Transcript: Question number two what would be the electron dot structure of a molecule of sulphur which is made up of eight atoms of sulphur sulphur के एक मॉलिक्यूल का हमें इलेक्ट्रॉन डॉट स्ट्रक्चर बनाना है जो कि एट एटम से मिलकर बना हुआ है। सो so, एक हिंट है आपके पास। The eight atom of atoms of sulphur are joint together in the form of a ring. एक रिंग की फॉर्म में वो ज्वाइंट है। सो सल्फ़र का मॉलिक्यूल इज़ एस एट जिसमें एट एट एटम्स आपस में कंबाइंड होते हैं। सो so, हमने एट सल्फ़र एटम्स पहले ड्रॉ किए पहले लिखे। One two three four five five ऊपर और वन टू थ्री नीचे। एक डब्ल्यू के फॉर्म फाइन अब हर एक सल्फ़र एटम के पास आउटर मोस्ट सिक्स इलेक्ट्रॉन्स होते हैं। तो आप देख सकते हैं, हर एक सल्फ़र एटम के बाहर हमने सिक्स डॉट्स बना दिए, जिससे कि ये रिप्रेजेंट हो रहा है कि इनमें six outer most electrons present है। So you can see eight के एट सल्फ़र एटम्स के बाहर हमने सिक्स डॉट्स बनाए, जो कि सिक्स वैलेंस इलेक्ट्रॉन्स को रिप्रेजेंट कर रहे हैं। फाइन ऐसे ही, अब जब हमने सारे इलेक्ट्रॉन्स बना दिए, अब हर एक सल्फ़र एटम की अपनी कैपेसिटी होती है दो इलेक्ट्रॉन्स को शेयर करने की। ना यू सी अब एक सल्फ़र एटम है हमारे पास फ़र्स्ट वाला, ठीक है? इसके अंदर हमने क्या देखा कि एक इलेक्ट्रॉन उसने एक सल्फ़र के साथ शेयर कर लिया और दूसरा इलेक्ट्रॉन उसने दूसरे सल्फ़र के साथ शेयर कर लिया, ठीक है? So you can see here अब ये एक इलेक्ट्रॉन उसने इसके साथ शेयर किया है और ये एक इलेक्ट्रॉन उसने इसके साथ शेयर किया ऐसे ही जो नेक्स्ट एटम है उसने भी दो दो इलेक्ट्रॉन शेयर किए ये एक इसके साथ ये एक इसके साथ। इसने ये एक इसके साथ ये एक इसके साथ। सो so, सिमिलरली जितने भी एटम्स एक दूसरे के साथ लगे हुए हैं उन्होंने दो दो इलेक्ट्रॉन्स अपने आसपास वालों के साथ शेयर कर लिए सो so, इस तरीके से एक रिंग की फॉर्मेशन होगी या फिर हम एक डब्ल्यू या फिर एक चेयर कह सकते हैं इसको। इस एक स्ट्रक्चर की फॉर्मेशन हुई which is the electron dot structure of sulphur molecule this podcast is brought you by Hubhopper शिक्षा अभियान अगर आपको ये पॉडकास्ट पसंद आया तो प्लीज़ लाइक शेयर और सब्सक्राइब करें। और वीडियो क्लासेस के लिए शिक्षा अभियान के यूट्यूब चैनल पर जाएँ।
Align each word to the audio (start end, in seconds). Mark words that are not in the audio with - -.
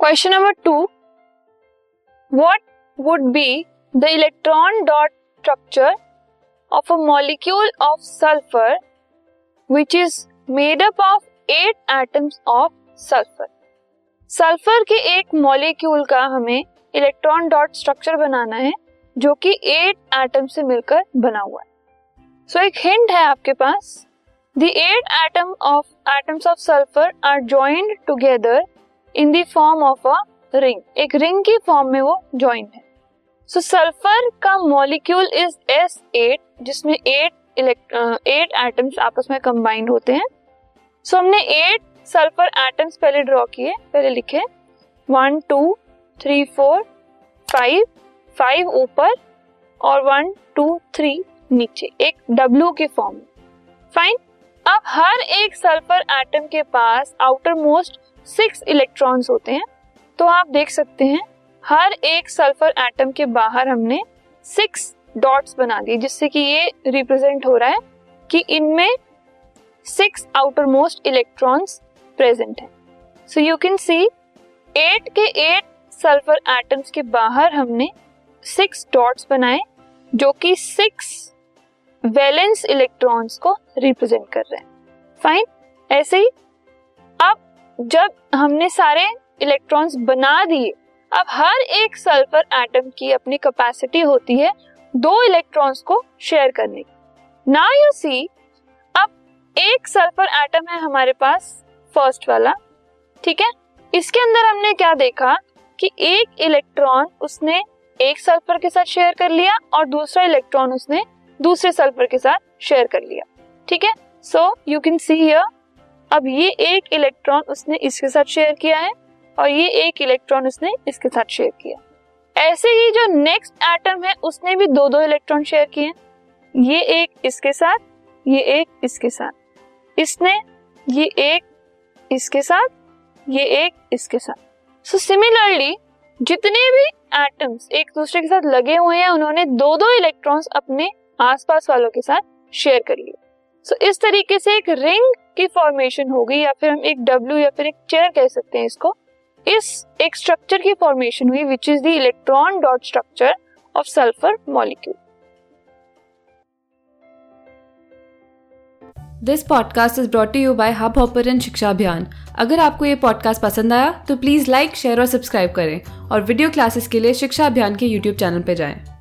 Question 0.00 0.30
number 0.30 0.52
two 0.64 0.72
what 2.32 2.60
would 2.98 3.22
be 3.32 3.64
the 3.94 4.04
electron 4.04 4.84
dot 4.84 5.10
structure 5.10 5.94
of 6.72 6.92
a 6.92 6.96
molecule 6.96 7.70
of 7.80 8.00
sulphur 8.00 8.76
which 9.70 9.94
is 9.94 10.20
made 10.50 10.82
up 10.82 11.00
of 11.00 11.24
eight 11.50 11.90
atoms 11.90 12.40
of 12.48 12.72
sulphur 12.98 13.46
sulphur 14.30 14.84
के 14.84 15.00
एक 15.16 15.34
मॉलिक्यूल 15.34 16.04
का 16.04 16.20
हमें 16.26 16.62
इलेक्ट्रॉन 16.94 17.48
डॉट 17.48 17.74
स्ट्रक्चर 17.74 18.16
बनाना 18.16 18.56
है 18.56 18.72
जो 19.16 19.34
कि 19.34 19.58
एट 19.66 19.96
एटम 20.14 20.46
से 20.46 20.62
मिलकर 20.62 21.04
बना 21.16 21.40
हुआ 21.40 21.62
है। 21.62 21.70
सो 22.50 22.58
so, 22.58 22.64
एक 22.64 22.78
हिंट 22.78 23.10
है 23.10 23.24
आपके 23.24 23.52
पास। 23.52 24.06
The 24.56 24.62
eight 24.62 25.12
atom 25.24 25.54
of 25.66 26.10
atoms 26.10 26.46
of 26.46 26.58
sulphur 26.60 27.12
are 27.24 27.40
joint 27.44 27.98
together 28.06 28.64
in 29.18 29.32
the 29.32 29.44
form 29.52 29.82
of 29.82 30.06
a 30.08 30.16
ring. 30.54 30.80
एक 30.98 31.14
रिंग 31.14 31.42
की 31.44 31.56
फॉर्म 31.66 31.88
में 31.92 32.00
वो 32.00 32.20
ज्वाइंट 32.34 32.74
है। 32.74 32.82
सो 33.50 33.60
सल्फ़र 33.60 34.28
का 34.42 34.56
मॉलिक्यूल 34.58 35.28
इज़ 35.34 35.56
एस 35.72 35.98
एट 36.14 36.40
जिसमें 36.62 36.94
एट 36.94 37.32
एट 37.58 38.52
एटम्स 38.56 38.98
आपस 38.98 39.26
में 39.30 39.38
कंबाइंड 39.40 39.90
होते 39.90 40.12
हैं। 40.12 40.26
सो 41.06 41.16
so, 41.16 41.22
हमने 41.22 41.38
एट 41.38 41.80
सल्फ़र 42.06 42.50
एटम्स 42.58 42.96
पहले 42.96 43.22
ड्रॉ 43.22 43.44
किए 43.44 43.74
पहले 43.92 44.10
लिखे। 44.10 44.42
One 45.08 45.40
two 45.48 45.76
three 46.18 46.44
four 46.56 46.82
five 47.48 47.84
five 48.36 48.68
ऊपर 48.74 49.14
और 49.80 50.02
वन 50.04 50.32
टू 50.56 50.78
थ्री 50.94 51.22
नीचे। 51.52 51.90
एक 52.00 52.16
डब्ल्यू 52.30 52.70
के 52.72 52.86
फॉर्म 52.86 53.16
फाइन 53.94 54.16
अब 54.66 54.80
हर 54.86 55.20
एक 55.20 55.56
सल्फ़र 55.56 56.04
एटम 56.12 56.46
के 56.46 56.62
पास 56.64 57.14
आउटर 57.20 57.54
मोस्ट 57.54 58.00
सिक्स 58.28 58.62
इलेक्ट्रॉन्स 58.68 59.30
होते 59.30 59.52
हैं। 59.52 59.64
तो 60.18 60.26
आप 60.26 60.48
देख 60.48 60.70
सकते 60.70 61.04
हैं, 61.04 61.20
हर 61.64 61.92
एक 61.94 62.30
सल्फ़र 62.30 62.74
एटम 62.78 63.10
के 63.12 63.26
बाहर 63.26 63.68
हमने 63.68 64.00
सिक्स 64.44 64.94
डॉट्स 65.16 65.54
बना 65.58 65.80
दिए, 65.80 65.96
जिससे 65.96 66.28
कि 66.28 66.40
ये 66.40 66.70
रिप्रेजेंट 66.86 67.46
हो 67.46 67.56
रहा 67.56 67.68
है 67.68 67.78
कि 68.30 68.38
इनमें 68.50 68.96
six 69.86 70.26
outer 70.36 70.66
most 70.66 71.06
electrons 71.06 71.80
present 72.18 72.60
है। 72.60 72.68
So 73.28 73.40
you 73.40 73.56
can 73.56 73.76
see 73.76 74.04
eight 74.74 75.08
के 75.08 75.26
एट 75.42 75.64
सल्फ़र 75.92 76.40
एटम्स 76.50 76.90
के 76.90 77.02
बाहर 77.02 77.54
हमने 77.54 77.88
सिक्स 78.44 78.86
डॉट्स 78.92 79.26
बनाए, 79.30 79.60
जो 80.12 80.32
कि 80.32 80.54
सिक्स 80.56 81.32
वैलेंस 82.04 82.64
इलेक्ट्रॉन्स 82.64 83.38
को 83.38 83.56
रिप्रेजेंट 83.78 84.28
कर 84.28 84.42
रहे 84.42 84.56
हैं। 84.56 84.66
फाइन 85.20 85.44
ऐसे 85.90 86.18
ही, 86.18 86.28
अब 87.20 87.36
जब 87.78 88.12
हमने 88.34 88.68
सारे 88.68 89.06
इलेक्ट्रॉन्स 89.42 89.94
बना 89.96 90.44
दिए, 90.44 90.70
अब 91.12 91.26
हर 91.28 91.60
एक 91.74 91.96
सल्फ़र 91.96 92.44
एटम 92.54 92.88
की 92.98 93.10
अपनी 93.12 93.36
कैपेसिटी 93.36 94.00
होती 94.00 94.38
है 94.38 94.50
दो 94.94 95.22
इलेक्ट्रॉन्स 95.22 95.82
को 95.82 96.02
शेयर 96.20 96.50
करने 96.50 96.82
की। 96.82 97.52
ना 97.52 97.66
यू 97.72 97.90
सी 97.92 98.28
अब 98.94 99.10
एक 99.56 99.88
सल्फ़र 99.88 100.28
एटम 100.36 100.66
है 100.70 100.78
हमारे 100.80 101.12
पास 101.12 101.52
फ़र्स्ट 101.94 102.28
वाला, 102.28 102.52
ठीक 103.24 103.40
है? 103.40 103.50
इसके 103.92 104.20
अंदर 104.20 104.46
हमने 104.46 104.72
क्या 104.72 104.92
देखा 104.94 105.36
कि 105.78 105.90
एक 105.98 106.40
इलेक्ट्रॉन 106.40 107.06
उसने 107.20 107.62
एक 108.00 108.18
सल्फ़र 108.18 108.58
के 108.58 108.70
साथ 108.70 108.84
शेयर 108.86 109.14
कर 109.18 109.30
लिया 109.30 109.56
और 109.74 109.84
दूसरा 109.86 110.24
इलेक्ट्रॉन 110.24 110.72
उसने 110.72 111.04
दूसरे 111.40 111.72
सल्फ़र 111.72 112.06
के 112.06 112.18
साथ 112.18 112.38
शेयर 112.60 112.86
कर 112.86 113.02
लिया, 113.02 113.24
ठीक 113.68 113.84
है? 113.84 113.92
So 114.24 114.54
you 114.68 114.80
can 114.80 114.98
see 114.98 115.14
here 115.14 115.44
अब 116.10 116.26
ये 116.26 116.48
एक 116.48 116.84
इलेक्ट्रॉन 116.92 117.42
उसने 117.48 117.76
इसके 117.76 118.08
साथ 118.08 118.24
शेयर 118.24 118.52
किया 118.52 118.78
है 118.78 118.92
और 119.38 119.48
ये 119.48 119.68
एक 119.86 120.02
इलेक्ट्रॉन 120.02 120.46
उसने 120.46 120.72
इसके 120.88 121.08
साथ 121.08 121.24
शेयर 121.30 121.50
किया 121.62 121.78
ऐसे 122.36 122.68
ही 122.68 122.90
जो 122.90 123.06
नेक्स्ट 123.14 123.54
एटम 123.64 124.04
है 124.04 124.14
उसने 124.22 124.56
भी 124.56 124.66
दो 124.66 124.88
दो 124.88 125.00
इलेक्ट्रॉन 125.00 125.44
शेयर 125.44 125.64
किए 125.64 125.92
ये 126.54 126.80
एक 127.02 127.10
इसके 127.24 127.52
साथ 127.52 127.78
ये 128.26 128.40
एक 128.40 128.68
इसके 128.84 129.10
साथ। 129.10 130.00
इसने 130.00 130.34
ये 130.86 131.04
एक 131.04 131.42
इसके 132.12 132.42
साथ 132.42 132.68
ये 133.26 133.44
एक 133.64 133.74
इसके 133.92 134.18
साथ। 134.18 134.34
सो 134.86 134.98
so, 134.98 135.04
सिमिलरली 135.04 135.76
जितने 136.20 136.70
भी 136.70 136.84
एटम्स 137.24 137.68
एक 137.72 137.90
दूसरे 137.94 138.20
के 138.20 138.28
साथ 138.28 138.42
लगे 138.44 138.76
हुए 138.76 138.96
हैं 138.96 139.08
उन्होंने 139.08 139.44
दो 139.44 139.76
दो 139.76 139.96
इलेक्ट्रॉन्स 139.98 140.48
अपने 140.56 140.90
आसपास 141.20 141.70
वालों 141.70 141.90
के 141.90 142.02
साथ 142.02 142.20
शेयर 142.52 142.82
कर 142.86 142.96
लिए 142.96 143.14
सो 143.66 143.74
so, 143.74 143.82
इस 143.82 144.00
तरीके 144.00 144.38
से 144.38 144.56
एक 144.56 144.68
रिंग 144.68 145.12
की 145.38 145.46
फॉर्मेशन 145.46 146.10
होगी 146.10 146.42
या 146.42 146.52
फिर 146.60 146.70
हम 146.70 146.84
एक 146.84 147.04
डब्ल्यू 147.04 147.38
या 147.38 147.50
फिर 147.50 147.66
एक 147.66 147.74
चेयर 147.90 148.08
कह 148.10 148.28
सकते 148.28 148.58
हैं 148.58 148.66
इसको। 148.66 148.94
इस 149.46 149.86
एक 150.00 150.16
स्ट्रक्चर 150.16 150.62
की 150.62 150.74
फॉर्मेशन 150.74 151.28
हुई 151.28 151.44
which 151.44 151.68
is 151.68 151.82
the 151.82 151.86
electron 151.86 152.60
dot 152.60 152.84
structure 152.84 153.34
of 153.74 153.86
sulphur 153.86 154.36
molecule 154.48 154.94
this 159.24 159.42
podcast 159.42 159.98
is 159.98 160.10
brought 160.10 160.36
you 160.36 160.54
by 160.54 160.72
Hubhopper 160.98 161.38
शिक्षा 161.38 161.70
अभियान 161.70 162.06
अगर 162.38 162.58
आपको 162.58 162.84
ये 162.84 162.94
पॉडकास्ट 162.96 163.42
पसंद 163.42 163.72
आया 163.72 163.90
तो 164.08 164.16
प्लीज़ 164.16 164.50
लाइक 164.50 164.76
शेयर 164.76 165.00
और 165.00 165.06
सब्सक्राइब 165.06 165.52
करें। 165.52 165.80
और 166.12 166.22
वीडियो 166.22 166.50
क्लासेस 166.50 166.88
के 166.88 167.00
लिए 167.00 167.14
शिक्षा 167.14 167.46
अभियान 167.46 167.76
के 167.76 167.86
यूट्यूब 167.86 168.16
चैनल 168.16 168.42
पर 168.42 168.54
जाएँ। 168.54 168.97